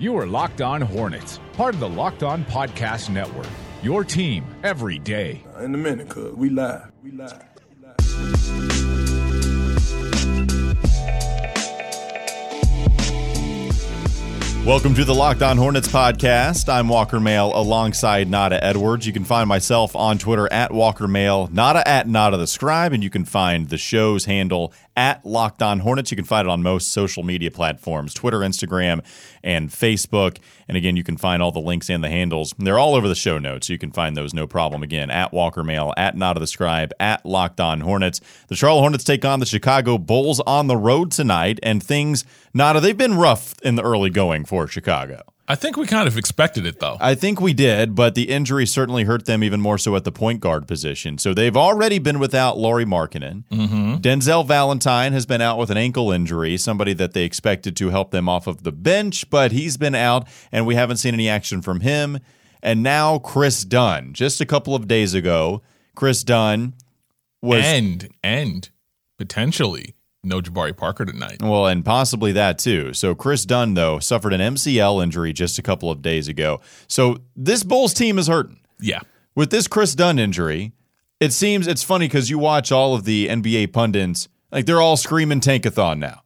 [0.00, 3.48] You are Locked On Hornets, part of the Locked On Podcast Network.
[3.82, 5.42] Your team every day.
[5.56, 6.92] Uh, in a minute, cuz we live.
[7.02, 7.42] We live.
[7.68, 8.78] We live.
[14.64, 16.68] Welcome to the Locked On Hornets podcast.
[16.68, 19.06] I'm Walker Mail alongside Nada Edwards.
[19.06, 23.02] You can find myself on Twitter at Walker Mail, Nada at Nada the Scribe, and
[23.02, 26.10] you can find the show's handle at Locked On Hornets.
[26.10, 29.04] You can find it on most social media platforms Twitter, Instagram,
[29.44, 30.38] and Facebook.
[30.66, 32.52] And again, you can find all the links and the handles.
[32.58, 33.68] They're all over the show notes.
[33.70, 34.82] You can find those no problem.
[34.82, 38.20] Again, at Walker Mail, at Nada the Scribe, at Locked On Hornets.
[38.48, 42.80] The Charlotte Hornets take on the Chicago Bulls on the road tonight, and things, Nada,
[42.80, 45.22] they've been rough in the early going for Chicago.
[45.50, 46.98] I think we kind of expected it though.
[47.00, 50.12] I think we did, but the injury certainly hurt them even more so at the
[50.12, 51.16] point guard position.
[51.16, 53.44] So they've already been without Lauri Markkanen.
[53.50, 53.94] Mm-hmm.
[53.96, 58.10] Denzel Valentine has been out with an ankle injury, somebody that they expected to help
[58.10, 61.62] them off of the bench, but he's been out, and we haven't seen any action
[61.62, 62.18] from him.
[62.62, 65.62] And now Kris Dunn, just a couple of days ago,
[65.94, 66.74] Kris Dunn
[67.40, 68.68] was and and
[69.16, 71.42] potentially no Jabari Parker tonight.
[71.42, 72.92] Well, and possibly that too.
[72.92, 76.60] So Kris Dunn, though, suffered an MCL injury just a couple of days ago.
[76.86, 78.60] So this Bulls team is hurting.
[78.80, 79.00] Yeah.
[79.34, 80.72] With this Kris Dunn injury,
[81.20, 84.96] it seems it's funny because you watch all of the NBA pundits, like they're all
[84.96, 86.22] screaming tankathon now.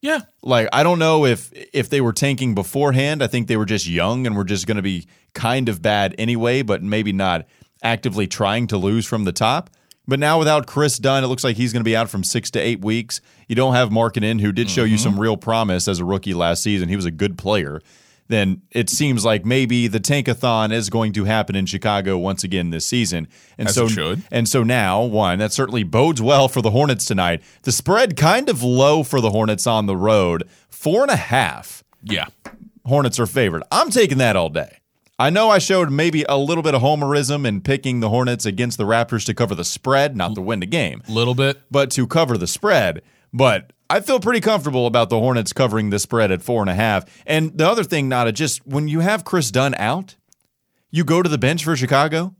[0.00, 0.20] Yeah.
[0.42, 3.22] Like I don't know if if they were tanking beforehand.
[3.22, 6.14] I think they were just young and were just going to be kind of bad
[6.18, 7.46] anyway, but maybe not
[7.82, 9.70] actively trying to lose from the top.
[10.06, 12.50] But now without Kris Dunn, it looks like he's going to be out from six
[12.52, 13.20] to eight weeks.
[13.48, 14.92] You don't have Markkanen, who did show mm-hmm.
[14.92, 16.88] you some real promise as a rookie last season.
[16.88, 17.80] He was a good player.
[18.28, 22.70] Then it seems like maybe the tankathon is going to happen in Chicago once again
[22.70, 23.28] this season.
[23.58, 27.42] And as so and so now, one, that certainly bodes well for the Hornets tonight.
[27.62, 30.48] The spread kind of low for the Hornets on the road.
[30.70, 31.84] Four and a half.
[32.02, 32.26] Yeah.
[32.86, 33.62] Hornets are favored.
[33.70, 34.78] I'm taking that all day.
[35.18, 38.78] I know I showed maybe a little bit of homerism in picking the Hornets against
[38.78, 41.02] the Raptors to cover the spread, not to win the game.
[41.08, 41.62] A little bit.
[41.70, 43.02] But to cover the spread.
[43.32, 46.74] But I feel pretty comfortable about the Hornets covering the spread at four and a
[46.74, 47.04] half.
[47.26, 50.16] And the other thing, Nada, just when you have Kris Dunn out,
[50.90, 52.34] you go to the bench for Chicago.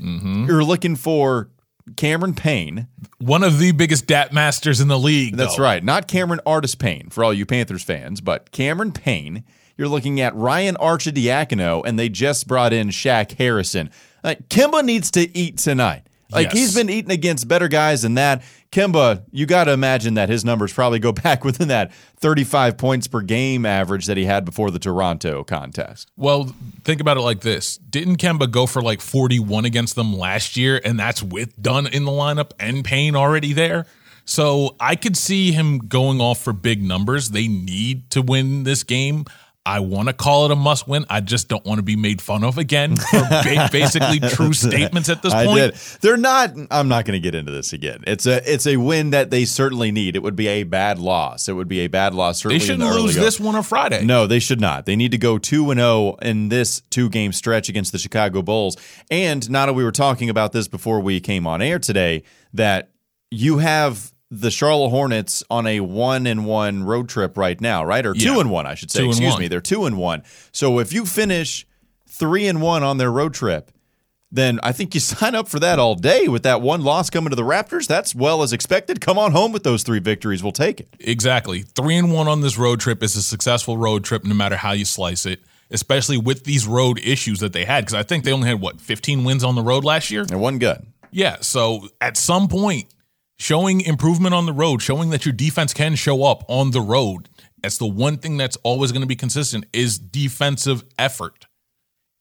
[0.00, 0.46] Mm-hmm.
[0.46, 1.50] You're looking for
[1.96, 5.36] Cameron Payne, one of the biggest dat masters in the league.
[5.36, 5.62] That's though.
[5.64, 9.44] right, not Cameron Artis-Payne for all you Panthers fans, but Cameron Payne
[9.76, 13.90] you're looking at Ryan Arcidiacono, and they just brought in Shaq Harrison.
[14.22, 16.04] Like, Kemba needs to eat tonight.
[16.34, 16.52] Like yes.
[16.54, 18.42] he's been eating against better guys than that.
[18.72, 23.06] Kemba, you got to imagine that his numbers probably go back within that 35 points
[23.06, 26.10] per game average that he had before the Toronto contest.
[26.16, 27.76] Well, think about it like this.
[27.76, 32.04] Didn't Kemba go for like 41 against them last year and that's with Dunn in
[32.04, 33.86] the lineup and Payne already there?
[34.26, 37.28] So, I could see him going off for big numbers.
[37.28, 39.26] They need to win this game.
[39.66, 41.06] I want to call it a must win.
[41.08, 45.08] I just don't want to be made fun of again for ba- basically true statements
[45.08, 45.48] at this point.
[45.48, 45.74] I did.
[46.02, 46.50] They're not.
[46.70, 48.04] I'm not going to get into this again.
[48.06, 50.16] It's a it's a win that they certainly need.
[50.16, 51.48] It would be a bad loss.
[51.48, 52.42] It would be a bad loss.
[52.42, 54.04] Certainly they shouldn't the lose this one on Friday.
[54.04, 54.84] No, they should not.
[54.84, 57.98] They need to go two and zero oh in this two game stretch against the
[57.98, 58.76] Chicago Bulls.
[59.10, 62.22] And Nada, we were talking about this before we came on air today.
[62.52, 62.90] That
[63.30, 68.04] you have the Charlotte Hornets on a one and one road trip right now, right?
[68.04, 69.00] Or two and one, I should say.
[69.00, 69.48] Two Excuse me.
[69.48, 70.22] They're two and one.
[70.52, 71.66] So if you finish
[72.08, 73.70] three and one on their road trip,
[74.30, 77.30] then I think you sign up for that all day with that one loss coming
[77.30, 77.86] to the Raptors.
[77.86, 79.00] That's well as expected.
[79.00, 80.42] Come on home with those three victories.
[80.42, 80.88] We'll take it.
[81.00, 81.62] Exactly.
[81.62, 84.72] Three and one on this road trip is a successful road trip no matter how
[84.72, 85.40] you slice it,
[85.70, 87.84] especially with these road issues that they had.
[87.84, 90.22] Because I think they only had, what, 15 wins on the road last year?
[90.22, 90.84] And one good.
[91.12, 91.36] Yeah.
[91.40, 92.86] So at some point,
[93.44, 97.28] showing improvement on the road, showing that your defense can show up on the road.
[97.60, 101.44] That's the one thing that's always going to be consistent is defensive effort.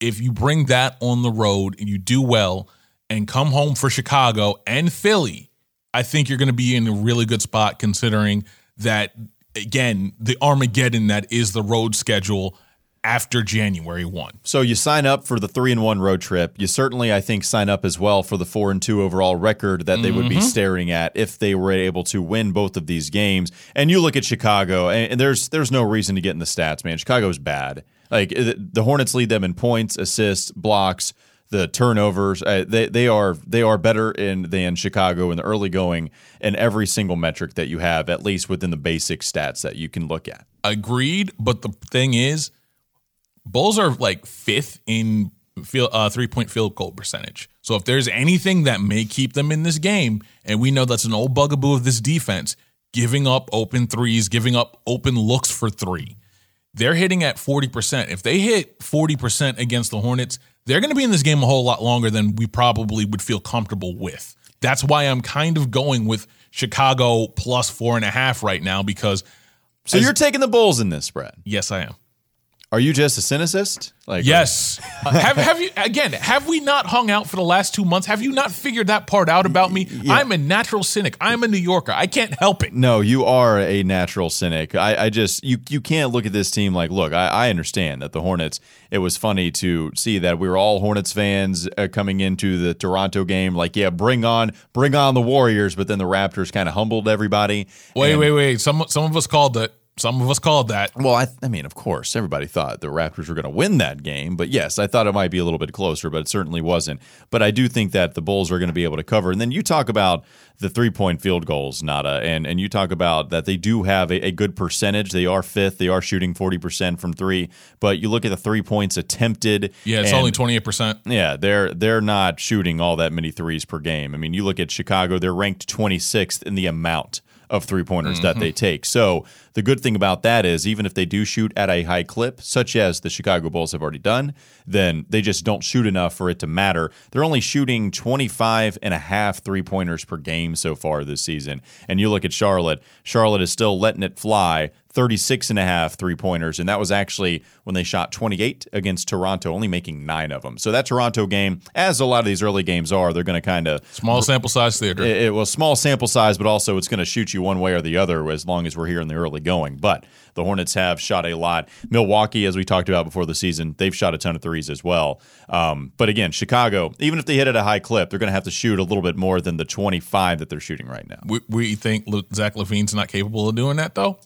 [0.02, 2.68] If you bring that on the road and you do well
[3.10, 5.50] and come home for Chicago and Philly,
[5.94, 8.44] I think you're going to be in a really good spot considering
[8.80, 9.14] that
[9.56, 12.60] again, the Armageddon that is the road schedule
[13.04, 14.40] after January 1.
[14.44, 16.56] So you sign up for the 3 and 1 road trip.
[16.58, 19.86] You certainly I think sign up as well for the 4 and 2 overall record
[19.86, 20.18] that they mm-hmm.
[20.18, 20.46] would be mm-hmm.
[20.46, 23.52] staring at if they were able to win both of these games.
[23.76, 26.86] And you look at Chicago and there's there's no reason to get in the stats,
[26.86, 26.98] man.
[26.98, 27.84] Chicago's bad.
[28.10, 31.14] Like the Hornets lead them in points, assists, blocks,
[31.50, 32.44] the turnovers.
[32.44, 36.56] Uh, they they are they are better in than Chicago in the early going in
[36.56, 40.08] every single metric that you have, at least within the basic stats that you can
[40.08, 40.46] look at.
[40.64, 42.52] Agreed, but the thing is
[43.46, 45.32] Bulls are like fifth in
[45.64, 47.50] field, uh, three point field goal percentage.
[47.62, 51.06] So if there's anything that may keep them in this game, and we know that's
[51.06, 52.56] an old bugaboo of this defense,
[52.92, 56.18] giving up open threes, giving up open looks for three.
[56.76, 58.10] they're hitting at 40%.
[58.10, 61.46] If they hit 40% against the Hornets, they're going to be in this game a
[61.46, 64.36] whole lot longer than we probably would feel comfortable with.
[64.60, 68.82] That's why I'm kind of going with Chicago plus four and a half right now
[68.82, 69.24] because.
[69.86, 71.34] So as, you're taking the Bulls in this spread?
[71.44, 71.94] Yes, I am.
[72.74, 73.94] Are you just a cynicist?
[74.08, 74.80] Like yes.
[75.06, 76.12] uh, have have you again?
[76.12, 78.08] Have we not hung out for the last two months?
[78.08, 79.84] Have you not figured that part out about me?
[79.84, 80.14] Yeah.
[80.14, 81.16] I'm a natural cynic.
[81.22, 81.92] I'm a New Yorker.
[81.92, 82.74] I can't help it.
[82.74, 84.74] No, you are a natural cynic.
[84.74, 87.14] I, I just you you can't look at this team like look.
[87.14, 88.60] I, I understand that the Hornets.
[88.90, 92.74] It was funny to see that we were all Hornets fans uh, coming into the
[92.74, 93.54] Toronto game.
[93.54, 95.76] Like yeah, bring on bring on the Warriors.
[95.76, 97.68] But then the Raptors kind of humbled everybody.
[97.96, 98.62] Wait and, wait wait.
[98.62, 100.92] Some some of us called it some of us called that.
[100.96, 104.02] Well, I, I mean, of course, everybody thought the Raptors were going to win that
[104.02, 104.36] game.
[104.36, 107.00] But yes, I thought it might be a little bit closer, but it certainly wasn't.
[107.30, 109.32] But I do think that the Bulls are going to be able to cover.
[109.32, 110.24] And then you talk about
[110.58, 114.12] the three point field goals, Nada, and, and you talk about that they do have
[114.12, 115.12] a, a good percentage.
[115.12, 117.50] They are fifth, they are shooting 40% from three.
[117.80, 119.74] But you look at the three points attempted.
[119.84, 121.02] Yeah, it's only 28%.
[121.06, 124.16] Yeah, they're, they're not shooting all that many threes per game.
[124.16, 127.22] I mean, you look at Chicago, they're ranked 26th in the amount
[127.54, 128.24] of three pointers mm-hmm.
[128.24, 128.84] that they take.
[128.84, 132.02] So the good thing about that is even if they do shoot at a high
[132.02, 134.34] clip, such as the Chicago Bulls have already done,
[134.66, 136.92] then they just don't shoot enough for it to matter.
[137.12, 141.62] They're only shooting 25 and a half three pointers per game so far this season.
[141.88, 145.96] And you look at Charlotte, Charlotte is still letting it fly 36 and a half
[145.96, 146.60] three pointers.
[146.60, 150.58] And that was actually when they shot 28 against Toronto, only making nine of them.
[150.58, 153.46] So that Toronto game, as a lot of these early games are, they're going to
[153.46, 155.04] kind of small sample size theater.
[155.04, 157.74] It, it, was small sample size, but also it's going to shoot you one way
[157.74, 159.78] or the other as long as we're here in the early going.
[159.78, 160.06] But
[160.36, 161.70] the Hornets have shot a lot.
[161.90, 164.84] Milwaukee, as we talked about before the season, they've shot a ton of threes as
[164.84, 165.22] well.
[165.50, 168.34] Um, but again, Chicago, even if they hit at a high clip, they're going to
[168.34, 171.20] have to shoot a little bit more than the 25 that they're shooting right now.
[171.26, 174.20] We, we think Zach LaVine's not capable of doing that, though?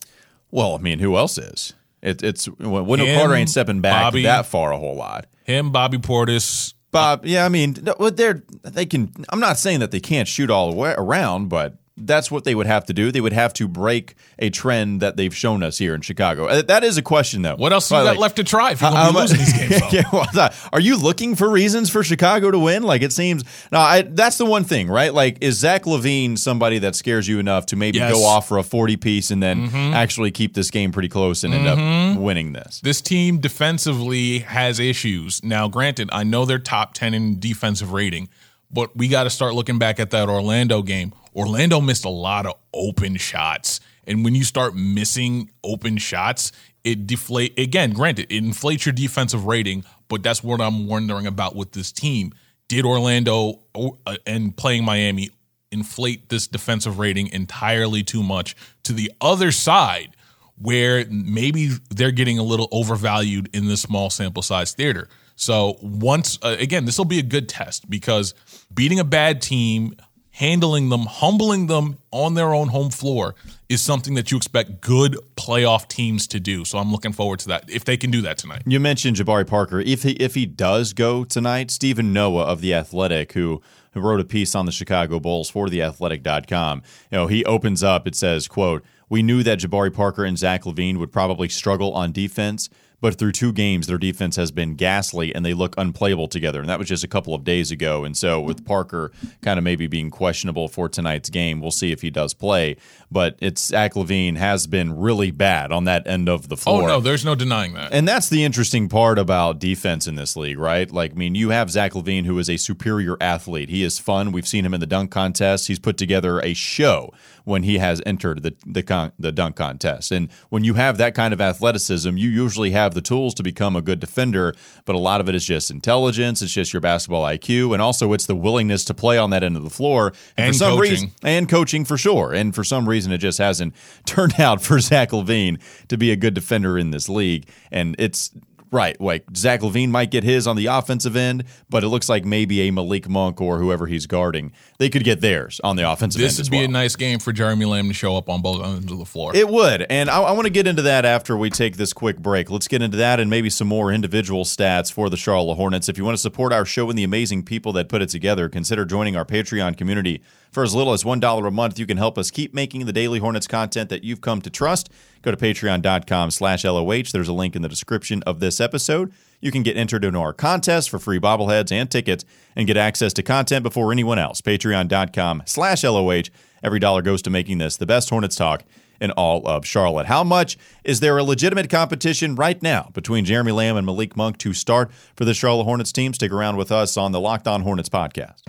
[0.50, 1.74] Well, I mean, who else is?
[2.02, 5.26] It, it's Wendell Him, Carter ain't stepping back Bobby, that far a whole lot.
[5.44, 6.74] Him, Bobby Portis.
[6.90, 7.76] Bob, yeah, I mean,
[8.12, 9.12] they're they can.
[9.28, 11.74] I'm not saying that they can't shoot all the way around, but
[12.06, 13.10] that's what they would have to do.
[13.12, 16.46] They would have to break a trend that they've shown us here in Chicago.
[16.46, 17.56] Uh, that is a question, though.
[17.56, 19.82] What else do you got like, left to try if going to these games?
[19.92, 22.82] yeah, well, are you looking for reasons for Chicago to win?
[22.82, 23.44] Like it seems.
[23.72, 25.12] No, I, that's the one thing, right?
[25.12, 28.12] Like, is Zach LaVine somebody that scares you enough to maybe yes.
[28.12, 29.94] go off for a 40 piece and then mm-hmm.
[29.94, 31.66] actually keep this game pretty close and mm-hmm.
[31.66, 32.22] end up mm-hmm.
[32.22, 32.80] winning this?
[32.80, 35.42] This team defensively has issues.
[35.42, 38.28] Now, granted, I know they're top 10 in defensive rating,
[38.70, 42.46] but we got to start looking back at that Orlando game Orlando missed a lot
[42.46, 43.78] of open shots.
[44.06, 46.50] And when you start missing open shots,
[46.82, 51.54] it deflate again, granted, it inflates your defensive rating, but that's what I'm wondering about
[51.54, 52.32] with this team.
[52.68, 55.30] Did Orlando uh, and playing Miami
[55.70, 60.16] inflate this defensive rating entirely too much to the other side
[60.56, 65.08] where maybe they're getting a little overvalued in this small sample size theater?
[65.38, 68.34] So once uh, again, this will be a good test because
[68.74, 69.94] beating a bad team
[70.32, 73.34] handling them, humbling them on their own home floor
[73.68, 76.64] is something that you expect good playoff teams to do.
[76.64, 78.62] So I'm looking forward to that if they can do that tonight.
[78.66, 79.80] You mentioned Jabari Parker.
[79.80, 83.62] If he if he does go tonight, Stephen Noah of the Athletic, who
[83.94, 88.06] wrote a piece on the Chicago Bulls for the athletic.com, you know, he opens up,
[88.06, 92.12] it says, quote, We knew that Jabari Parker and Zach LaVine would probably struggle on
[92.12, 92.68] defense
[93.00, 96.60] but through two games, their defense has been ghastly and they look unplayable together.
[96.60, 98.04] And that was just a couple of days ago.
[98.04, 99.12] And so, with Parker
[99.42, 102.76] kind of maybe being questionable for tonight's game, we'll see if he does play.
[103.10, 106.82] But it's Zach LaVine has been really bad on that end of the oh, floor.
[106.84, 107.92] Oh, no, there's no denying that.
[107.92, 110.90] And that's the interesting part about defense in this league, right?
[110.90, 113.68] Like, I mean, you have Zach LaVine, who is a superior athlete.
[113.68, 114.32] He is fun.
[114.32, 117.12] We've seen him in the dunk contest, he's put together a show
[117.48, 120.12] when he has entered the the, con- the dunk contest.
[120.12, 123.74] And when you have that kind of athleticism, you usually have the tools to become
[123.74, 127.24] a good defender, but a lot of it is just intelligence, it's just your basketball
[127.24, 130.08] IQ, and also it's the willingness to play on that end of the floor.
[130.36, 130.90] And, and for some coaching.
[130.90, 132.34] reason and coaching for sure.
[132.34, 133.74] And for some reason it just hasn't
[134.04, 137.48] turned out for Zach LaVine to be a good defender in this league.
[137.70, 138.30] And it's
[138.70, 139.00] Right.
[139.00, 142.62] Like Zach LaVine might get his on the offensive end, but it looks like maybe
[142.62, 146.34] a Malik Monk or whoever he's guarding, they could get theirs on the offensive this
[146.34, 146.38] end.
[146.38, 146.66] This would be well.
[146.66, 149.34] a nice game for Jeremy Lamb to show up on both ends of the floor.
[149.34, 149.82] It would.
[149.88, 152.50] And I, I want to get into that after we take this quick break.
[152.50, 155.88] Let's get into that and maybe some more individual stats for the Charlotte Hornets.
[155.88, 158.48] If you want to support our show and the amazing people that put it together,
[158.48, 160.22] consider joining our Patreon community.
[160.50, 163.18] For as little as $1 a month, you can help us keep making the Daily
[163.18, 164.90] Hornets content that you've come to trust.
[165.22, 167.04] Go to patreon.com slash LOH.
[167.12, 169.12] There's a link in the description of this episode.
[169.40, 172.24] You can get entered into our contest for free bobbleheads and tickets
[172.56, 174.40] and get access to content before anyone else.
[174.40, 176.24] Patreon.com slash LOH.
[176.62, 178.64] Every dollar goes to making this the best Hornets talk
[179.00, 180.06] in all of Charlotte.
[180.06, 184.38] How much is there a legitimate competition right now between Jeremy Lamb and Malik Monk
[184.38, 186.12] to start for the Charlotte Hornets team?
[186.12, 188.42] Stick around with us on the Locked On Hornets podcast.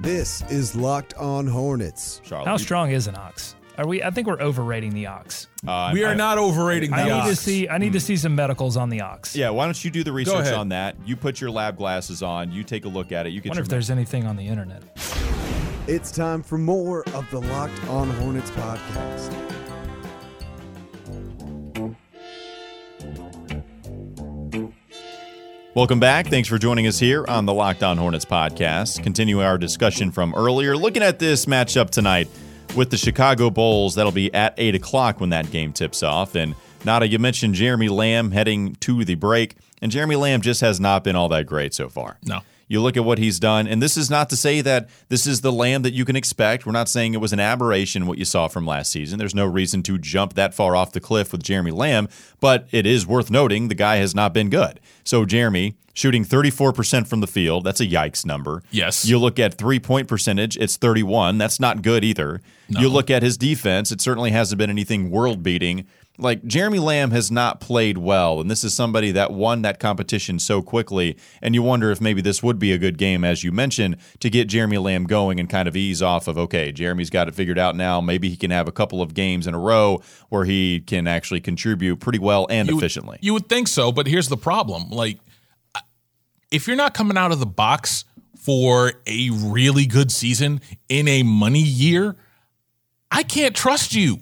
[0.00, 2.20] This is Locked On Hornets.
[2.24, 3.54] Charlotte, How strong is an ox?
[3.78, 4.02] Are we?
[4.02, 5.46] I think we're overrating the ox.
[5.66, 7.10] uh, We are I- not overrating the ox.
[7.12, 7.68] I need to see.
[7.68, 9.36] I need to see some medicals on the ox.
[9.36, 10.54] Yeah, why don't you do the research ahead.
[10.54, 10.96] on that?
[11.06, 12.50] You put your lab glasses on.
[12.50, 13.30] You take a look at it.
[13.30, 14.82] You get Wonder your if there's anything on the internet.
[15.86, 19.32] It's time for more of the Locked On Hornets podcast.
[25.74, 26.26] Welcome back.
[26.26, 29.02] Thanks for joining us here on the Locked On Hornets podcast.
[29.02, 30.76] Continue our discussion from earlier.
[30.76, 32.28] Looking at this matchup tonight
[32.76, 33.94] with the Chicago Bulls.
[33.94, 36.34] That'll be at 8 o'clock when that game tips off.
[36.34, 39.56] And Nada, you mentioned Jeremy Lamb heading to the break.
[39.80, 42.18] And Jeremy Lamb just has not been all that great so far.
[42.24, 42.40] No.
[42.68, 45.40] You look at what he's done, and this is not to say that this is
[45.40, 46.66] the Lamb that you can expect.
[46.66, 49.18] We're not saying it was an aberration what you saw from last season.
[49.18, 52.08] There's no reason to jump that far off the cliff with Jeremy Lamb,
[52.40, 54.80] but it is worth noting the guy has not been good.
[55.02, 58.62] So, Jeremy shooting 34% from the field, that's a yikes number.
[58.70, 59.04] Yes.
[59.04, 61.38] You look at three point percentage, it's 31.
[61.38, 62.40] That's not good either.
[62.68, 65.86] You look at his defense, it certainly hasn't been anything world beating.
[66.20, 70.40] Like Jeremy Lamb has not played well, and this is somebody that won that competition
[70.40, 71.16] so quickly.
[71.40, 74.28] And you wonder if maybe this would be a good game, as you mentioned, to
[74.28, 77.58] get Jeremy Lamb going and kind of ease off of okay, Jeremy's got it figured
[77.58, 78.00] out now.
[78.00, 81.40] Maybe he can have a couple of games in a row where he can actually
[81.40, 83.18] contribute pretty well and You would- efficiently.
[83.20, 84.90] You would think so, but here's the problem.
[84.90, 85.20] Like,
[86.50, 88.04] if you're not coming out of the box
[88.36, 92.16] for a really good season in a money year,
[93.10, 94.18] I can't trust you.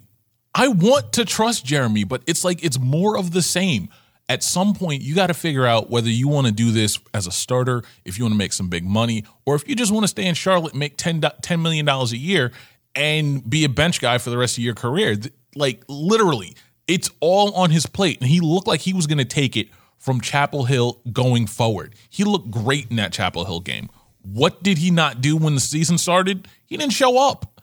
[0.59, 3.91] I want to trust Jeremy, but it's like it's more of the same.
[4.27, 7.27] At some point, you got to figure out whether you want to do this as
[7.27, 10.05] a starter, if you want to make some big money, or if you just want
[10.05, 12.53] to stay in Charlotte, make 10, do- $10 million a year,
[12.95, 15.17] and be a bench guy for the rest of your career.
[15.55, 16.57] Like, literally,
[16.89, 18.19] it's all on his plate.
[18.21, 21.95] And he looked like he was going to take it from Chapel Hill going forward.
[22.09, 23.91] He looked great in that Chapel Hill game.
[24.23, 26.49] What did he not do when the season started?
[26.65, 27.56] He didn't show up.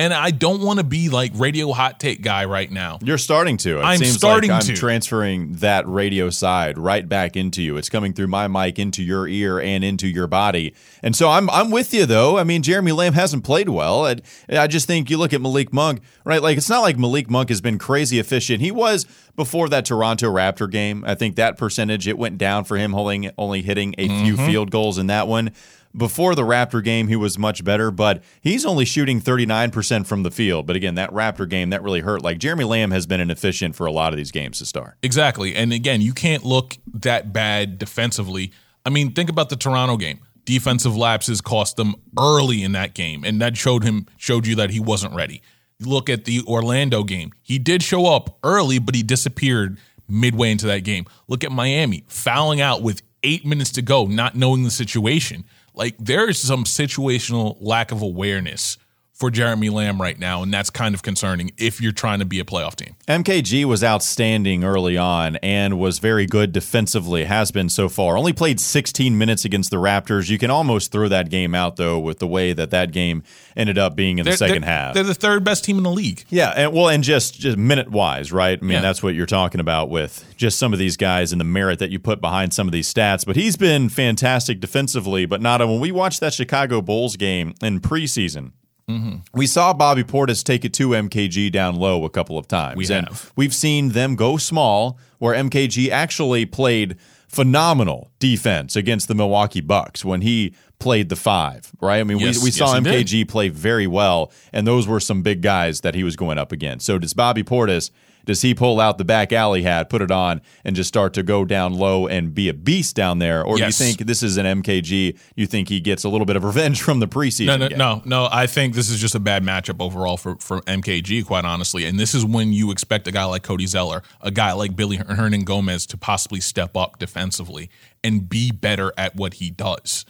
[0.00, 2.98] And I don't want to be like radio hot take guy right now.
[3.02, 3.80] You're starting to.
[3.80, 4.74] It I'm starting like I'm to.
[4.74, 7.76] transferring that radio side right back into you.
[7.76, 10.74] It's coming through my mic into your ear and into your body.
[11.02, 12.38] And so I'm I'm with you though.
[12.38, 14.06] I mean, Jeremy Lamb hasn't played well.
[14.06, 14.16] I,
[14.48, 16.42] I just think you look at Malik Monk, right?
[16.42, 18.62] Like it's not like Malik Monk has been crazy efficient.
[18.62, 19.04] He was
[19.36, 21.04] before that Toronto Raptor game.
[21.06, 24.46] I think that percentage it went down for him, only only hitting a few Mm-hmm.
[24.46, 25.52] field goals in that one.
[25.96, 30.30] Before the Raptor game, he was much better, but he's only shooting 39% from the
[30.30, 30.66] field.
[30.66, 32.22] But again, that Raptor game, that really hurt.
[32.22, 34.98] Like Jeremy Lamb has been inefficient for a lot of these games to start.
[35.02, 35.54] Exactly.
[35.56, 38.52] And again, you can't look that bad defensively.
[38.86, 40.20] I mean, think about the Toronto game.
[40.44, 44.70] Defensive lapses cost them early in that game, and that showed him showed you that
[44.70, 45.42] he wasn't ready.
[45.80, 47.32] Look at the Orlando game.
[47.42, 49.78] He did show up early, but he disappeared
[50.08, 51.06] midway into that game.
[51.28, 55.44] Look at Miami, fouling out with eight minutes to go, not knowing the situation.
[55.80, 58.76] Like there is some situational lack of awareness
[59.20, 62.40] for Jeremy Lamb right now, and that's kind of concerning if you're trying to be
[62.40, 62.96] a playoff team.
[63.06, 68.16] MKG was outstanding early on and was very good defensively, has been so far.
[68.16, 70.30] Only played 16 minutes against the Raptors.
[70.30, 73.22] You can almost throw that game out, though, with the way that that game
[73.54, 74.94] ended up being in the They're- 2nd they're- half.
[74.94, 76.24] They're the third best team in the league.
[76.30, 78.58] Yeah, and well, and just just minute wise, right?
[78.58, 78.80] I mean, Yeah.
[78.80, 81.90] that's what you're talking about with just some of these guys and the merit that
[81.90, 83.26] you put behind some of these stats.
[83.26, 85.26] But he's been fantastic defensively.
[85.26, 88.52] But not when we watched that Chicago Bulls game in preseason.
[88.90, 89.16] Mm-hmm.
[89.38, 92.76] We saw Bobby Portis take it to MKG down low a couple of times.
[92.76, 93.32] We and have.
[93.36, 96.96] We've seen them go small, where MKG actually played
[97.28, 102.00] phenomenal defense against the Milwaukee Bucks when he played the five, right?
[102.00, 102.84] I mean, Yes, we, we saw yes.
[102.84, 106.50] MKG play very well, and those were some big guys that he was going up
[106.50, 106.86] against.
[106.86, 107.90] So does Bobby Portis?
[108.26, 111.22] Does he pull out the back alley hat, put it on, and just start to
[111.22, 113.42] go down low and be a beast down there?
[113.42, 113.78] Or Yes.
[113.78, 115.16] do you think this is an MKG?
[115.36, 117.46] You think he gets a little bit of revenge from the preseason?
[117.46, 117.78] No, no, game?
[117.78, 118.28] no, no.
[118.30, 121.86] I think this is just a bad matchup overall for, for MKG, quite honestly.
[121.86, 124.98] And this is when you expect a guy like Cody Zeller, a guy like Billy
[124.98, 127.70] Hernangomez to possibly step up defensively
[128.04, 130.04] and be better at what he does.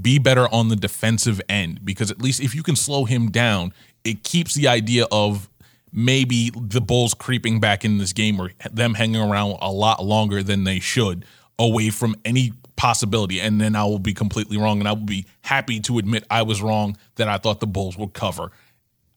[0.00, 3.72] Be better on the defensive end because at least if you can slow him down,
[4.04, 5.48] it keeps the idea of
[5.92, 10.42] maybe the Bulls creeping back in this game or them hanging around a lot longer
[10.42, 11.24] than they should
[11.58, 13.40] away from any possibility.
[13.40, 14.78] And then I will be completely wrong.
[14.78, 17.96] And I will be happy to admit I was wrong that I thought the Bulls
[17.96, 18.52] would cover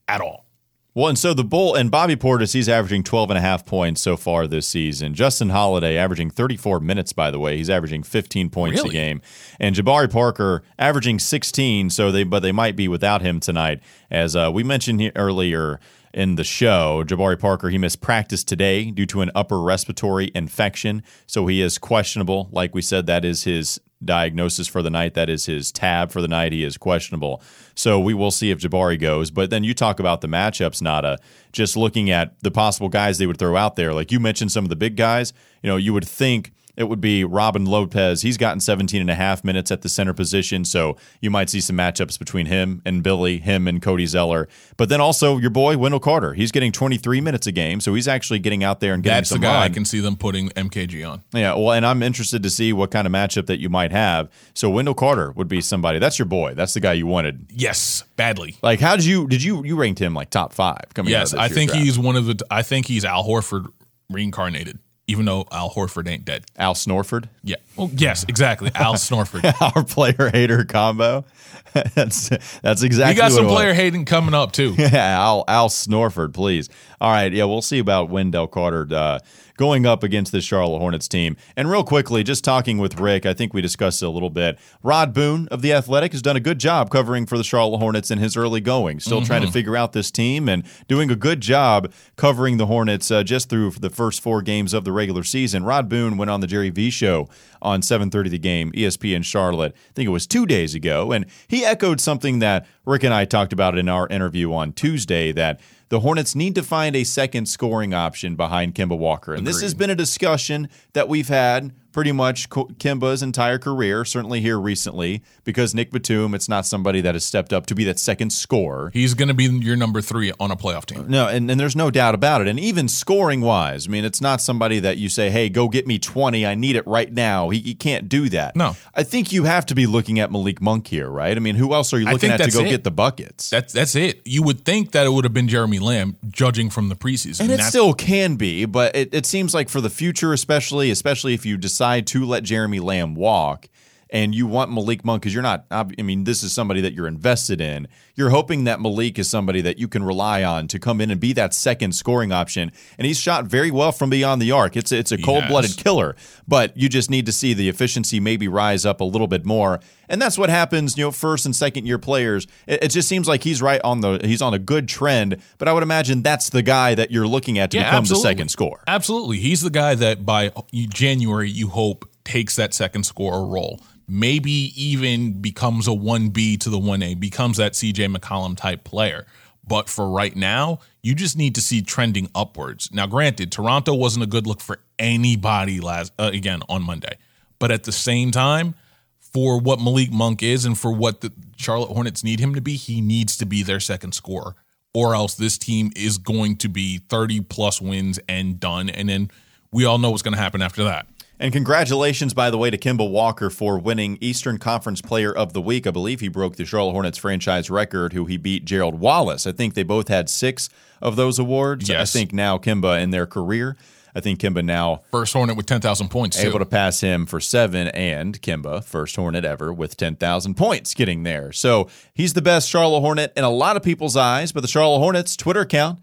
[0.08, 0.46] at all.
[0.92, 4.00] Well, and so the Bull and Bobby Portis, he's averaging 12 and a half points
[4.00, 5.14] so far this season.
[5.14, 7.56] Justin Holiday averaging 34 minutes, by the way.
[7.56, 8.90] He's averaging 15 points Really?
[8.90, 9.22] a game.
[9.60, 13.80] And Jabari Parker averaging 16, so they but they might be without him tonight.
[14.10, 15.78] As uh, we mentioned earlier,
[16.12, 17.04] in the show.
[17.06, 21.02] Jabari Parker, he missed practice today due to an upper respiratory infection.
[21.26, 22.48] So he is questionable.
[22.52, 25.14] Like we said, that is his diagnosis for the night.
[25.14, 26.52] That is his tab for the night.
[26.52, 27.42] He is questionable.
[27.74, 29.30] So we will see if Jabari goes.
[29.30, 31.18] But then you talk about the matchups, Nada,
[31.52, 33.92] just looking at the possible guys they would throw out there.
[33.92, 37.00] Like you mentioned some of the big guys, you know, you would think it would
[37.00, 38.22] be Robin Lopez.
[38.22, 41.60] He's gotten 17 and a half minutes at the center position, so you might see
[41.60, 44.48] some matchups between him and Billy, him and Cody Zeller.
[44.78, 46.32] But then also your boy Wendell Carter.
[46.32, 49.30] He's getting 23 minutes a game, so he's actually getting out there and getting That's
[49.30, 51.22] the guy I can see them putting MKG on.
[51.34, 54.30] Yeah, well, and I'm interested to see what kind of matchup that you might have.
[54.54, 55.98] So Wendell Carter would be somebody.
[55.98, 56.54] That's your boy.
[56.54, 57.46] That's the guy you wanted.
[57.50, 58.56] Yes, badly.
[58.62, 61.10] Like, how did you did you you ranked him like top five coming?
[61.12, 61.84] Yes, out of this I think draft?
[61.84, 62.40] he's one of the.
[62.50, 63.66] I think he's Al Horford
[64.08, 64.78] reincarnated,
[65.10, 66.44] even though Al Horford ain't dead.
[66.56, 67.56] Al Snorford, Yeah.
[67.76, 68.70] Well, yes, exactly.
[68.74, 69.44] Al Snorford.
[69.76, 71.24] our player hater combo.
[71.94, 72.28] that's
[72.60, 73.14] that's exactly.
[73.14, 74.74] We got some player hating coming up too.
[74.78, 76.68] Yeah, Al Al Snorford, please.
[77.00, 79.18] All right, yeah, we'll see about Wendell Carter uh,
[79.60, 81.36] going up against this Charlotte Hornets team.
[81.54, 84.58] And real quickly, just talking with Rick, I think we discussed it a little bit.
[84.82, 88.10] Rod Boone of the Athletic has done a good job covering for the Charlotte Hornets
[88.10, 89.00] in his early going.
[89.00, 93.10] Still trying to figure out this team and doing a good job covering the Hornets
[93.10, 95.62] uh, just through the first four games of the regular season.
[95.62, 97.28] Rod Boone went on the Jerry V show
[97.60, 99.74] on 7:30 the game, ESPN Charlotte.
[99.90, 103.26] I think it was 2 days ago, and he echoed something that Rick and I
[103.26, 107.46] talked about in our interview on Tuesday that the Hornets need to find a second
[107.46, 109.34] scoring option behind Kemba Walker.
[109.34, 114.40] And this has been a discussion that we've had pretty much Kemba's entire career, certainly
[114.40, 117.98] here recently, because Nick Batum, it's not somebody that has stepped up to be that
[117.98, 118.90] second scorer.
[118.92, 121.08] He's going to be your number three on a playoff team.
[121.08, 122.48] No, and, and there's no doubt about it.
[122.48, 125.86] And even scoring wise, I mean, it's not somebody that you say, hey, go get
[125.86, 126.46] me 20.
[126.46, 127.50] I need it right now.
[127.50, 128.56] He, he can't do that.
[128.56, 128.76] No.
[128.94, 131.36] I think you have to be looking at Malik Monk here, right?
[131.36, 132.68] I mean, who else are you looking at to go it.
[132.68, 133.50] get the buckets?
[133.50, 134.20] That's that's it.
[134.24, 137.40] You would think that it would have been Jeremy Lamb, judging from the preseason.
[137.40, 141.34] and it still can be, but it, it seems like for the future, especially, especially
[141.34, 143.68] if you decide to let Jeremy Lamb walk
[144.12, 147.06] and you want Malik Monk because you're not, I mean, this is somebody that you're
[147.06, 147.86] invested in.
[148.16, 151.20] You're hoping that Malik is somebody that you can rely on to come in and
[151.20, 152.72] be that second scoring option.
[152.98, 154.76] And he's shot very well from beyond the arc.
[154.76, 156.16] It's, it's a cold blooded killer,
[156.48, 159.80] but you just need to see the efficiency maybe rise up a little bit more.
[160.08, 162.48] And that's what happens, you know, first and second year players.
[162.66, 165.68] It, it just seems like he's right on the, he's on a good trend, but
[165.68, 168.22] I would imagine that's the guy that you're looking at to Yeah, become absolutely.
[168.22, 168.82] the second scorer.
[168.88, 169.38] Absolutely.
[169.38, 173.80] He's the guy that by January, you hope takes that second scorer role.
[174.12, 179.24] Maybe even becomes a 1B to the 1A, becomes that CJ McCollum type player.
[179.64, 182.90] But for right now, you just need to see trending upwards.
[182.92, 187.18] Now, granted, Toronto wasn't a good look for anybody last uh, again on Monday.
[187.60, 188.74] But at the same time,
[189.20, 192.74] for what Malik Monk is and for what the Charlotte Hornets need him to be,
[192.74, 194.56] he needs to be their second scorer.
[194.92, 198.90] Or else this team is going to be 30 plus wins and done.
[198.90, 199.30] And then
[199.70, 201.06] we all know what's going to happen after that.
[201.40, 205.62] And congratulations, by the way, to Kemba Walker for winning Eastern Conference Player of the
[205.62, 205.86] Week.
[205.86, 209.46] I believe he broke the Charlotte Hornets franchise record, who he beat Gerald Wallace.
[209.46, 210.68] I think they both had six
[211.00, 211.88] of those awards.
[211.88, 212.14] Yes.
[212.14, 213.78] I think now Kemba in their career,
[214.14, 216.46] I think Kemba now First Hornet with 10,000 points, too.
[216.46, 221.22] able to pass him for seven, and Kemba, first Hornet ever with 10,000 points getting
[221.22, 221.52] there.
[221.52, 224.98] So he's the best Charlotte Hornet in a lot of people's eyes, but the Charlotte
[224.98, 226.00] Hornets Twitter account,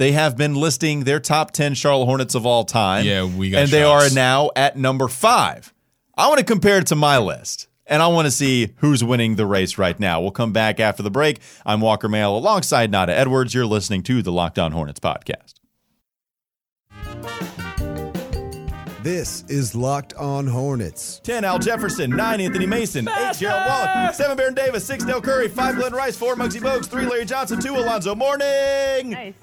[0.00, 3.04] they have been listing their top 10 Charlotte Hornets of all time.
[3.04, 5.74] Yeah, we got And they are now at number five.
[6.16, 7.68] I want to compare it to my list.
[7.84, 10.22] And I want to see who's winning the race right now.
[10.22, 11.40] We'll come back after the break.
[11.66, 13.52] I'm Walker Mail alongside Nada Edwards.
[13.52, 15.56] You're listening to the Locked On Hornets podcast.
[19.02, 21.20] This is Locked On Hornets.
[21.24, 25.48] 10 Al Jefferson, 9 Anthony Mason, 8 Gerald Wallace, 7 Baron Davis, 6 Dell Curry,
[25.48, 29.10] 5 Glen Rice, 4 Muggsy Bogues, 3 Larry Johnson, 2 Alonzo Mourning.
[29.10, 29.34] Nice.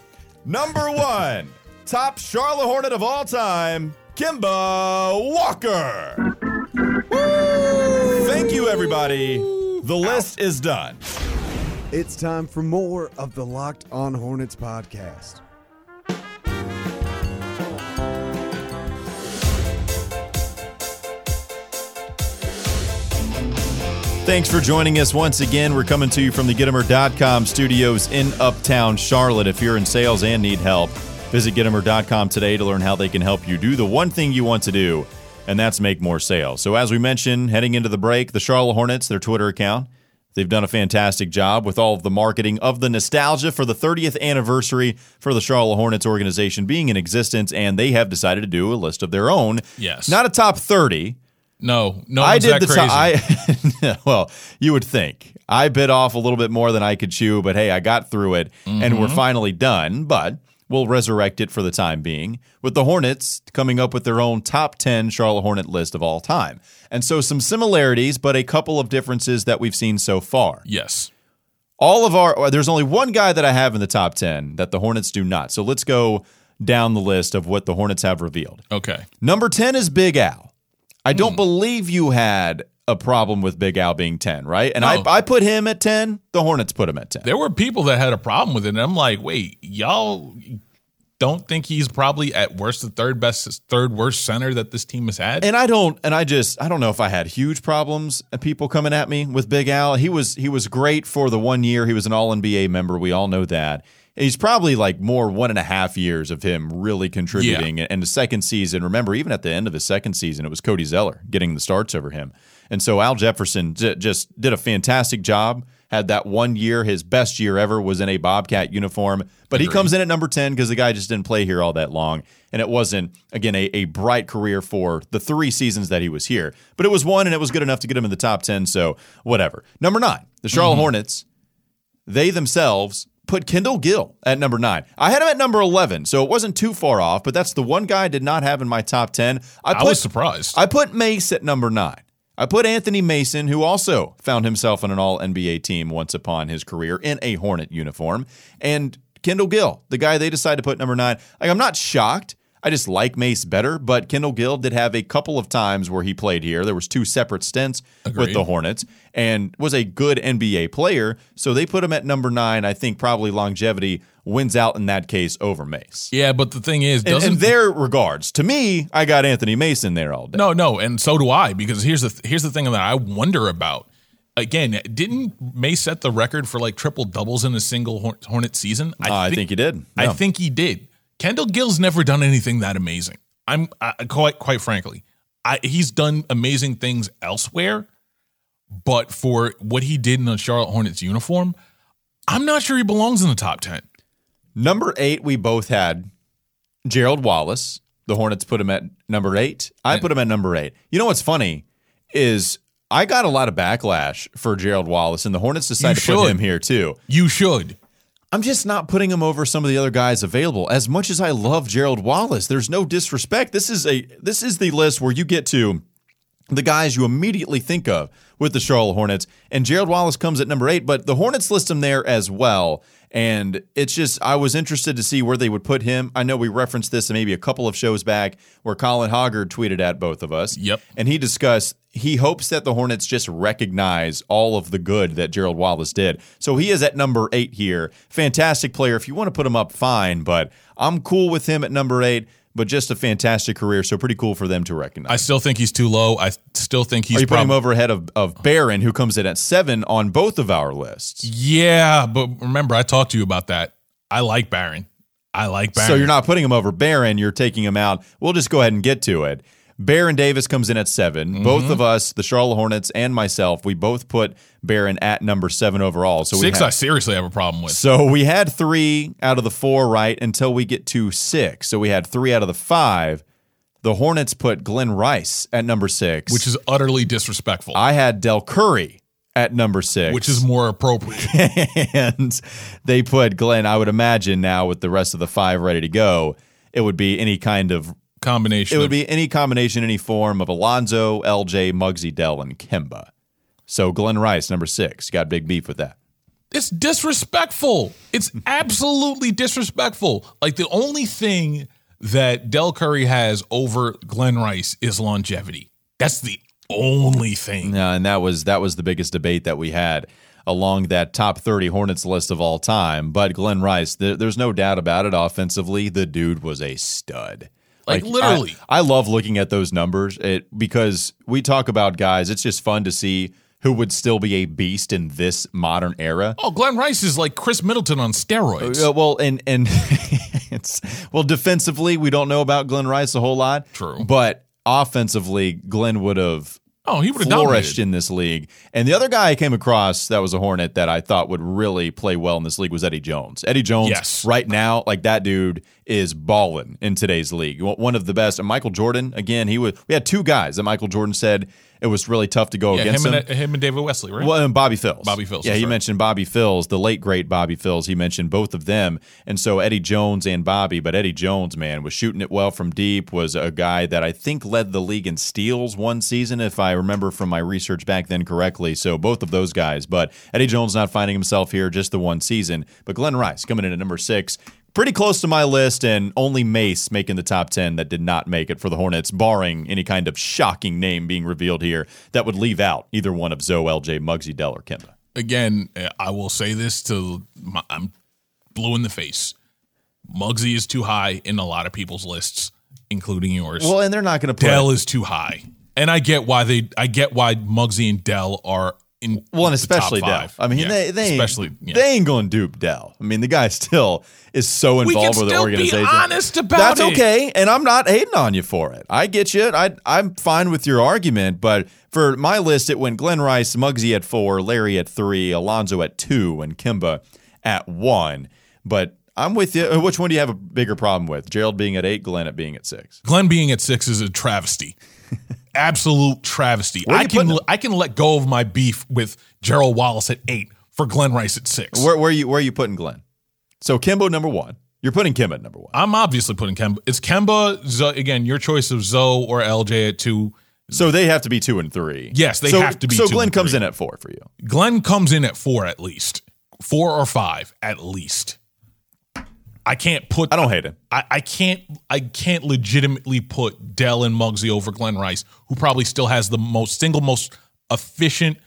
[0.48, 1.54] Number 1,
[1.86, 6.16] top Charlotte Hornet of all time, Kemba Walker.
[8.26, 9.40] Thank you, everybody.
[9.40, 10.98] The list is done.
[11.92, 15.42] It's time for more of the Locked On Hornets podcast.
[24.28, 25.74] Thanks for joining us once again.
[25.74, 29.48] We're coming to you from the Gitomer.com studios in Uptown Charlotte.
[29.48, 30.90] If you're in sales and need help,
[31.32, 34.44] visit Gitomer.com today to learn how they can help you do the one thing you
[34.44, 35.08] want to do,
[35.48, 36.62] and that's make more sales.
[36.62, 39.88] So, as we mentioned, heading into the break, the Charlotte Hornets, their Twitter account,
[40.34, 43.74] they've done a fantastic job with all of the marketing of the nostalgia for the
[43.74, 48.48] 30th anniversary for the Charlotte Hornets organization being in existence, and they have decided to
[48.48, 49.62] do a list of their own.
[49.78, 50.10] Yes.
[50.10, 51.16] Not a top 30.
[51.60, 52.82] No, no I did the crazy.
[52.82, 52.92] top.
[52.92, 53.14] I
[54.06, 55.36] well, you would think.
[55.50, 58.12] I bit off a little bit more than I could chew, but hey, I got
[58.12, 59.00] through it and Mm-hmm.
[59.02, 60.04] we're finally done.
[60.06, 64.20] But we'll resurrect it for the time being with the Hornets coming up with their
[64.20, 66.60] own top 10 Charlotte Hornet list of all time.
[66.92, 70.62] And so some similarities, but a couple of differences that we've seen so far.
[70.66, 71.12] Yes.
[71.80, 74.72] All of our, there's only one guy that I have in the top 10 that
[74.72, 75.52] the Hornets do not.
[75.52, 76.26] So let's go
[76.64, 78.64] down the list of what the Hornets have revealed.
[78.72, 79.06] Okay.
[79.22, 80.54] Number 10 is Big Al.
[81.06, 84.72] I don't believe you had a problem with Big Al being 10, right?
[84.74, 84.88] And No.
[84.88, 86.20] I, I put him at 10.
[86.32, 87.24] The Hornets put him at 10.
[87.26, 90.36] There were people that had a problem with it, and I'm like, wait, y'all
[91.20, 95.08] don't think he's probably at worst the third best, third worst center that this team
[95.08, 95.44] has had?
[95.44, 98.40] And I don't and I just I don't know if I had huge problems of
[98.40, 99.96] people coming at me with Big Al.
[99.96, 102.98] He was he was great for the one year he was an all NBA member.
[103.00, 103.84] We all know that.
[104.16, 107.80] He's probably like more one and a half years of him really contributing.
[107.80, 110.60] And the second season, remember, even at the end of his second season, it was
[110.62, 112.34] Cody Zeller getting the starts over him.
[112.70, 115.66] And so Al Jefferson j- just did a fantastic job.
[115.90, 119.24] Had that one year, his best year ever was in a Bobcat uniform.
[119.50, 121.72] But he comes in at number 10 because the guy just didn't play here all
[121.74, 122.24] that long.
[122.52, 126.26] And it wasn't, again, a, a bright career for the three seasons that he was
[126.26, 126.54] here.
[126.76, 128.42] But it was one, and it was good enough to get him in the top
[128.42, 128.66] 10.
[128.66, 129.64] So whatever.
[129.80, 130.82] Number nine, the Charlotte mm-hmm.
[130.82, 131.26] Hornets
[132.08, 134.86] they themselves put Kendall Gill at number nine.
[134.98, 137.62] I had him at number 11, so it wasn't too far off, but that's the
[137.62, 139.42] one guy I did not have in my top 10.
[139.64, 140.58] I, I was surprised.
[140.58, 142.02] I put Mace at number nine.
[142.38, 146.50] I put Anthony Mason, who also found himself on an all NBA team once upon
[146.50, 148.26] his career in a Hornet uniform,
[148.62, 151.18] and Kendall Gill, the guy they decided to put number nine.
[151.42, 152.37] Like, I'm not shocked.
[152.64, 156.04] I just like Mace better, but Kendall Gill did have a couple of times where
[156.04, 156.66] he played here.
[156.66, 161.18] There was two separate stints with the Hornets and was a good NBA player.
[161.36, 162.66] So they put him at number nine.
[162.66, 166.10] I think probably longevity wins out in that case over Mace.
[166.12, 169.56] yeah, but the thing is, In, doesn't in their regards, to me, I got Anthony
[169.56, 170.38] Mason there all day.
[170.38, 171.54] No, no, and so do I.
[171.54, 173.88] Because here's the here's the thing that I wonder about.
[174.36, 178.56] Again, didn't May set the record for like triple doubles in a single Hor- Hornet
[178.56, 178.94] season?
[179.04, 179.86] Uh, I think he did.
[179.96, 180.88] I think he did.
[181.20, 183.18] Kendall Gill's never done anything that amazing.
[183.48, 185.04] I'm I, quite quite frankly,
[185.44, 187.88] I, he's done amazing things elsewhere,
[188.84, 191.56] but for what he did in a Charlotte Hornets uniform,
[192.28, 193.82] I'm not sure he belongs in the top ten.
[194.54, 196.10] Number eight, we both had
[196.88, 197.80] Gerald Wallace.
[198.08, 199.72] The Hornets put him at number eight.
[199.84, 200.74] I put him at number eight.
[200.92, 201.66] You know what's funny
[202.14, 206.16] is I got a lot of backlash for Gerald Wallace, and the Hornets decided to
[206.16, 206.96] put him here too.
[207.08, 207.78] You should.
[208.32, 210.70] I'm just not putting him over some of the other guys available.
[210.70, 213.54] As much as I love Gerald Wallace, there's no disrespect.
[213.54, 215.82] This is a this is the list where you get to
[216.50, 220.48] the guys you immediately think of with the Charlotte Hornets, and Gerald Wallace comes at
[220.48, 222.84] number eight, but the Hornets list him there as well.
[223.12, 226.12] And it's just I was interested to see where they would put him.
[226.16, 229.80] I know we referenced this maybe a couple of shows back where Colin Hoggard tweeted
[229.80, 230.58] at both of us.
[230.58, 230.82] Yep.
[230.98, 235.32] And he discussed he hopes that the Hornets just recognize all of the good that
[235.32, 236.22] Gerald Wallace did.
[236.40, 237.92] So he is at number eight here.
[238.10, 238.96] Fantastic player.
[238.96, 242.04] If you want to put him up, fine, but I'm cool with him at number
[242.04, 242.28] eight.
[242.58, 245.12] But just a fantastic career, so pretty cool for them to recognize.
[245.12, 246.18] I still think he's too low.
[246.18, 249.16] I still think he's Are you putting him over ahead of, of Baron, who comes
[249.18, 251.24] in at seven on both of our lists?
[251.24, 253.76] Yeah, but remember, I talked to you about that.
[254.10, 254.88] I like Baron.
[255.36, 255.88] I like Baron.
[255.88, 258.04] So you're not putting him over Baron, you're taking him out.
[258.20, 259.46] We'll just go ahead and get to it.
[259.80, 261.44] Baron Davis comes in at 7 Mm-hmm.
[261.44, 265.82] Both of us, the Charlotte Hornets and myself, we both put Baron at number seven
[265.82, 266.26] overall.
[266.26, 266.60] So six.
[266.60, 267.74] we I seriously have a problem with.
[267.74, 271.68] so we had three out of the four right until we get to six.
[271.68, 273.24] So we had three out of the five.
[273.84, 277.74] The Hornets put Glen Rice at number six, which is utterly disrespectful.
[277.76, 279.00] I had Dell Curry
[279.36, 281.28] at number six, which is more appropriate.
[281.94, 282.40] and
[282.86, 283.66] they put Glen.
[283.66, 286.36] I would imagine now with the rest of the five ready to go,
[286.74, 287.94] it would be any kind of
[288.28, 288.78] Combination.
[288.78, 293.12] it would be any combination, any form of Alonzo, LJ, Muggsy, Dell, and Kemba.
[293.66, 295.98] So Glen Rice, number six, got big beef with that.
[296.52, 297.94] It's disrespectful.
[298.12, 300.26] It's absolutely disrespectful.
[300.42, 301.70] Like the only thing
[302.02, 305.72] that Dell Curry has over Glen Rice is longevity.
[305.98, 307.74] That's the only thing.
[307.76, 310.08] Yeah, and that was that was the biggest debate that we had
[310.46, 313.12] along that top 30 Hornets list of all time.
[313.12, 315.14] But Glen Rice, there, there's no doubt about it.
[315.14, 317.50] Offensively, the dude was a stud.
[317.88, 318.56] Like, literally.
[318.68, 322.30] I, I love looking at those numbers it, because we talk about guys.
[322.30, 326.36] It's just fun to see who would still be a beast in this modern era.
[326.38, 328.86] Oh, Glen Rice is like Khris Middleton on steroids.
[328.86, 329.68] Uh, well, and and
[330.52, 333.66] it's well defensively, we don't know about Glen Rice a whole lot.
[333.74, 334.04] True.
[334.04, 337.82] but offensively, Glen would have oh, he would have flourished dominated.
[337.82, 338.50] in this league.
[338.74, 341.42] And the other guy I came across that was a Hornet that I thought would
[341.42, 343.44] really play well in this league was Eddie Jones.
[343.48, 344.26] Eddie Jones, Yes.
[344.26, 347.62] right now, like that dude is balling in today's league.
[347.62, 348.40] One of the best.
[348.40, 349.74] And Michael Jordan, again, he was.
[349.88, 351.48] We had two guys that Michael Jordan said
[351.82, 354.26] it was really tough to go Yeah, against him and, him and David Wesley, right?
[354.26, 355.04] Well, and Bobby Phills.
[355.04, 355.70] Bobby Phills, Yeah, he right.
[355.70, 357.88] mentioned Bobby Phills, the late great Bobby Phills.
[357.88, 360.80] He mentioned both of them, and so Eddie Jones and Bobby.
[360.80, 363.12] But Eddie Jones, man, was shooting it well from deep.
[363.12, 366.72] Was a guy that I think led the league in steals one season, if I
[366.72, 368.76] remember from my research back then correctly.
[368.76, 369.86] So both of those guys.
[369.86, 372.66] But Eddie Jones not finding himself here just the one season.
[372.86, 374.38] But Glen Rice coming in at number six.
[374.78, 378.28] Pretty close to my list, and only Mace making the top 10 that did not
[378.28, 382.28] make it for the Hornets, barring any kind of shocking name being revealed here that
[382.28, 384.94] would leave out either one of Zoe, LJ, Muggsy, Dell, or Kemba.
[385.16, 387.92] Again, uh, I will say this to my, I'm
[388.54, 389.34] blue in the face.
[390.16, 392.52] Muggsy is too high in a lot of people's lists,
[392.92, 393.64] including yours.
[393.64, 394.46] Well, and they're not going to put.
[394.46, 395.44] Dell is too high,
[395.76, 396.70] and I get why they.
[396.78, 399.24] I get why Muggsy and Dell are in.
[399.34, 400.30] well, and especially Dell.
[400.40, 401.74] I mean, Yeah, they they ain't, especially yeah.
[401.76, 402.96] they ain't going to dupe Dell.
[403.00, 405.86] I mean, the guy still is so involved with the still be organization.
[405.88, 406.94] honest about That's it.
[406.94, 408.86] okay, and I'm not hating on you for it.
[408.90, 409.52] I get you.
[409.54, 413.96] I I'm fine with your argument, but for my list, it went Glen Rice, Muggsy
[413.96, 417.02] at four, Larry at three, Alonzo at two, and Kemba
[417.44, 418.28] at one.
[418.66, 419.80] But I'm with you.
[419.82, 421.30] Which one do you have a bigger problem with?
[421.30, 423.02] Gerald being at eight, Glen at being at six.
[423.02, 424.76] Glen being at six is a travesty.
[425.56, 426.84] Absolute travesty.
[426.88, 427.38] I can?
[427.48, 431.38] I can let go of my beef with Gerald Wallace at eight for Glen Rice
[431.38, 431.84] at six.
[431.84, 433.02] Where where are you where are you putting Glen?
[433.62, 434.58] So Kimbo number one.
[434.82, 435.72] You're putting Kemba at number one.
[435.74, 436.78] I'm obviously putting Kemba.
[436.86, 440.34] It's Kemba, Zo, again, your choice of Zoe or LJ at two.
[440.70, 442.12] So they have to be two and three.
[442.14, 443.58] Yes, they so, have to be So Glen comes three.
[443.58, 444.22] in at four for you.
[444.46, 446.22] Glen comes in at four at least.
[446.62, 448.37] Four or five at least.
[449.68, 450.78] I can't put I don't hate him.
[450.90, 455.84] I, I can't I can't legitimately put Dell and Muggsy over Glen Rice, who probably
[455.84, 457.38] still has the most single most
[457.70, 458.38] efficient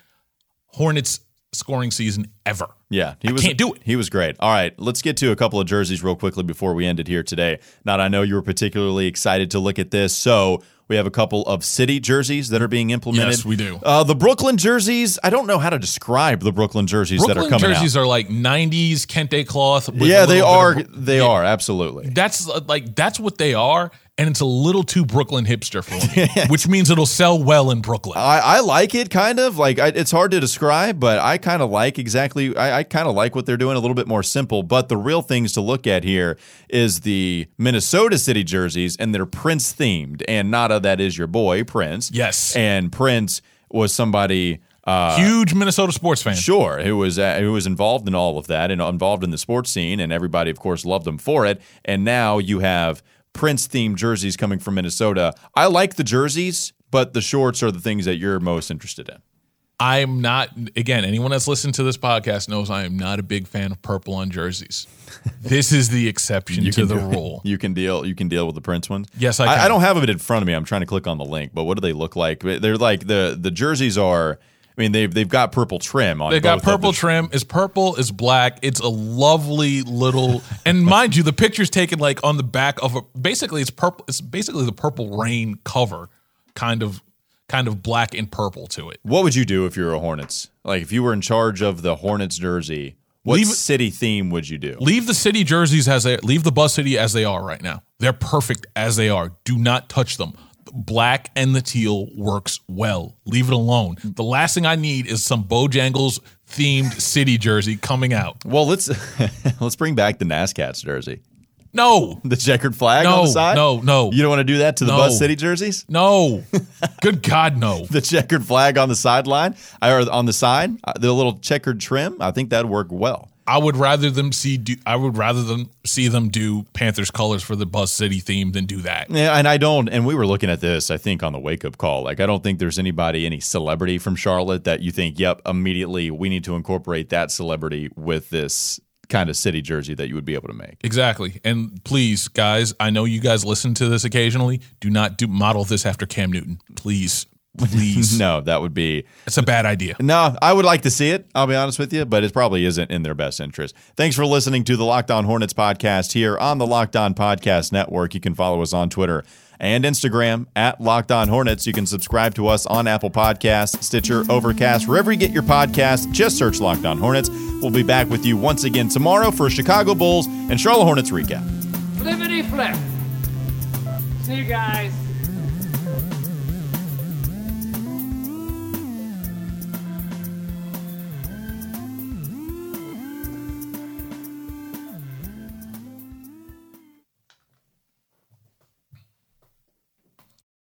[0.72, 1.20] Hornets
[1.52, 2.68] scoring season ever.
[2.88, 3.42] Yeah, he I was.
[3.42, 3.82] can't do it.
[3.84, 4.36] He was great.
[4.40, 7.08] All right, let's get to a couple of jerseys real quickly before we end it
[7.08, 7.58] here today.
[7.84, 11.10] Not, I know you were particularly excited to look at this, so we have a
[11.10, 13.28] couple of city jerseys that are being implemented.
[13.30, 13.78] Yes, we do.
[13.82, 15.18] Uh, the Brooklyn jerseys.
[15.22, 17.74] I don't know how to describe the Brooklyn jerseys that are coming jerseys out.
[17.80, 19.88] Jerseys are like '90s kente cloth.
[19.94, 20.80] yeah, they are.
[20.80, 22.10] of- They are absolutely.
[22.10, 25.94] That's uh, like that's what they are, and it's a little too Brooklyn hipster for
[26.14, 28.18] me, which means it'll sell well in Brooklyn.
[28.18, 31.62] I, I like it kind of like I, it's hard to describe, but I kind
[31.62, 32.54] of like exactly.
[32.54, 34.62] I, I kind of like what they're doing, a little bit more simple.
[34.62, 36.36] But the real things to look at here
[36.68, 40.22] is the Minnesota City jerseys, and they're Prince themed.
[40.28, 42.10] And Nada, that is your boy Prince.
[42.12, 42.54] Yes.
[42.54, 44.60] and Prince was somebody.
[44.84, 46.34] Uh, Huge Minnesota sports fan.
[46.34, 49.38] Sure, who was uh, who was involved in all of that and involved in the
[49.38, 51.60] sports scene, and everybody, of course, loved him for it.
[51.86, 53.02] And now you have
[53.32, 55.34] Prince themed jerseys coming from Minnesota.
[55.54, 59.18] I like the jerseys, but the shorts are the things that you're most interested in.
[59.82, 60.50] I'm not.
[60.76, 63.80] Again, anyone that's listened to this podcast knows I am not a big fan of
[63.80, 64.86] purple on jerseys.
[65.40, 67.40] this is the exception to the rule.
[67.44, 68.04] You can deal.
[68.04, 69.08] You can deal with the Prince ones.
[69.16, 69.68] Yes, I I, can.
[69.70, 70.52] don't have it in front of me.
[70.52, 72.40] I'm trying to click on the link, but what do they look like?
[72.40, 74.38] They're like the the jerseys are.
[74.80, 76.30] I mean, they've they've got purple trim on.
[76.30, 77.28] They got purple the- trim.
[77.34, 77.96] It's purple.
[77.96, 78.60] It's black.
[78.62, 80.40] It's a lovely little.
[80.64, 83.02] And mind you, the picture's taken like on the back of a.
[83.18, 84.06] Basically, it's purple.
[84.08, 86.08] It's basically the Purple Rain cover,
[86.54, 87.02] kind of,
[87.46, 89.00] kind of black and purple to it.
[89.02, 90.48] What would you do if you were a Hornets?
[90.64, 94.48] Like if you were in charge of the Hornets jersey, what Leave city theme would
[94.48, 94.78] you do?
[94.80, 97.82] Leave the city jerseys as they leave the buzz City as they are right now.
[97.98, 99.32] They're perfect as they are.
[99.44, 100.32] Do not touch them.
[100.72, 103.16] Black and the teal works well.
[103.26, 103.96] Leave it alone.
[104.02, 108.44] The last thing I need is some Bojangles themed city jersey coming out.
[108.44, 108.88] Well, let's
[109.60, 111.22] let's bring back the NASCAR's jersey,
[111.72, 113.54] No, the checkered flag No, on the side.
[113.56, 114.10] no, no.
[114.12, 114.98] you don't want to do that to the No.
[114.98, 115.84] Buzz City jerseys.
[115.88, 116.42] no.
[117.02, 117.84] Good God, no.
[117.90, 122.16] The checkered flag on the sideline or on the side, uh, the little checkered trim.
[122.20, 123.28] I think that'd work well.
[123.50, 124.58] I would rather them see.
[124.58, 128.52] Do, I would rather them see them do Panthers colors for the Buzz City theme
[128.52, 129.10] than do that.
[129.10, 129.88] Yeah, and I don't.
[129.88, 132.04] And we were looking at this, I think, on the wake up call.
[132.04, 136.12] Like, I don't think there's anybody, any celebrity from Charlotte that you think, yep, immediately
[136.12, 140.24] we need to incorporate that celebrity with this kind of city jersey that you would
[140.24, 140.76] be able to make.
[140.84, 141.40] Exactly.
[141.42, 144.60] And please, guys, I know you guys listen to this occasionally.
[144.78, 146.60] Do not do model this after Cam Newton.
[146.76, 147.26] Please.
[147.58, 148.18] Please.
[148.20, 149.96] No, that would be It's a bad idea.
[150.00, 151.26] No, I would like to see it.
[151.34, 153.74] I'll be honest with you, but it probably isn't in their best interest.
[153.96, 157.72] Thanks for listening to the Locked On Hornets podcast here on the Locked On Podcast
[157.72, 158.14] Network.
[158.14, 159.24] You can follow us on Twitter
[159.58, 161.66] and Instagram at Locked On Hornets.
[161.66, 166.10] You can subscribe to us on Apple Podcasts, Stitcher, Overcast, wherever you get your podcasts.
[166.12, 167.30] Just search Locked On Hornets.
[167.30, 171.10] We'll be back with you once again tomorrow for a Chicago Bulls and Charlotte Hornets
[171.10, 171.44] recap.
[171.98, 172.76] Flippity flip.
[174.22, 174.92] See you guys.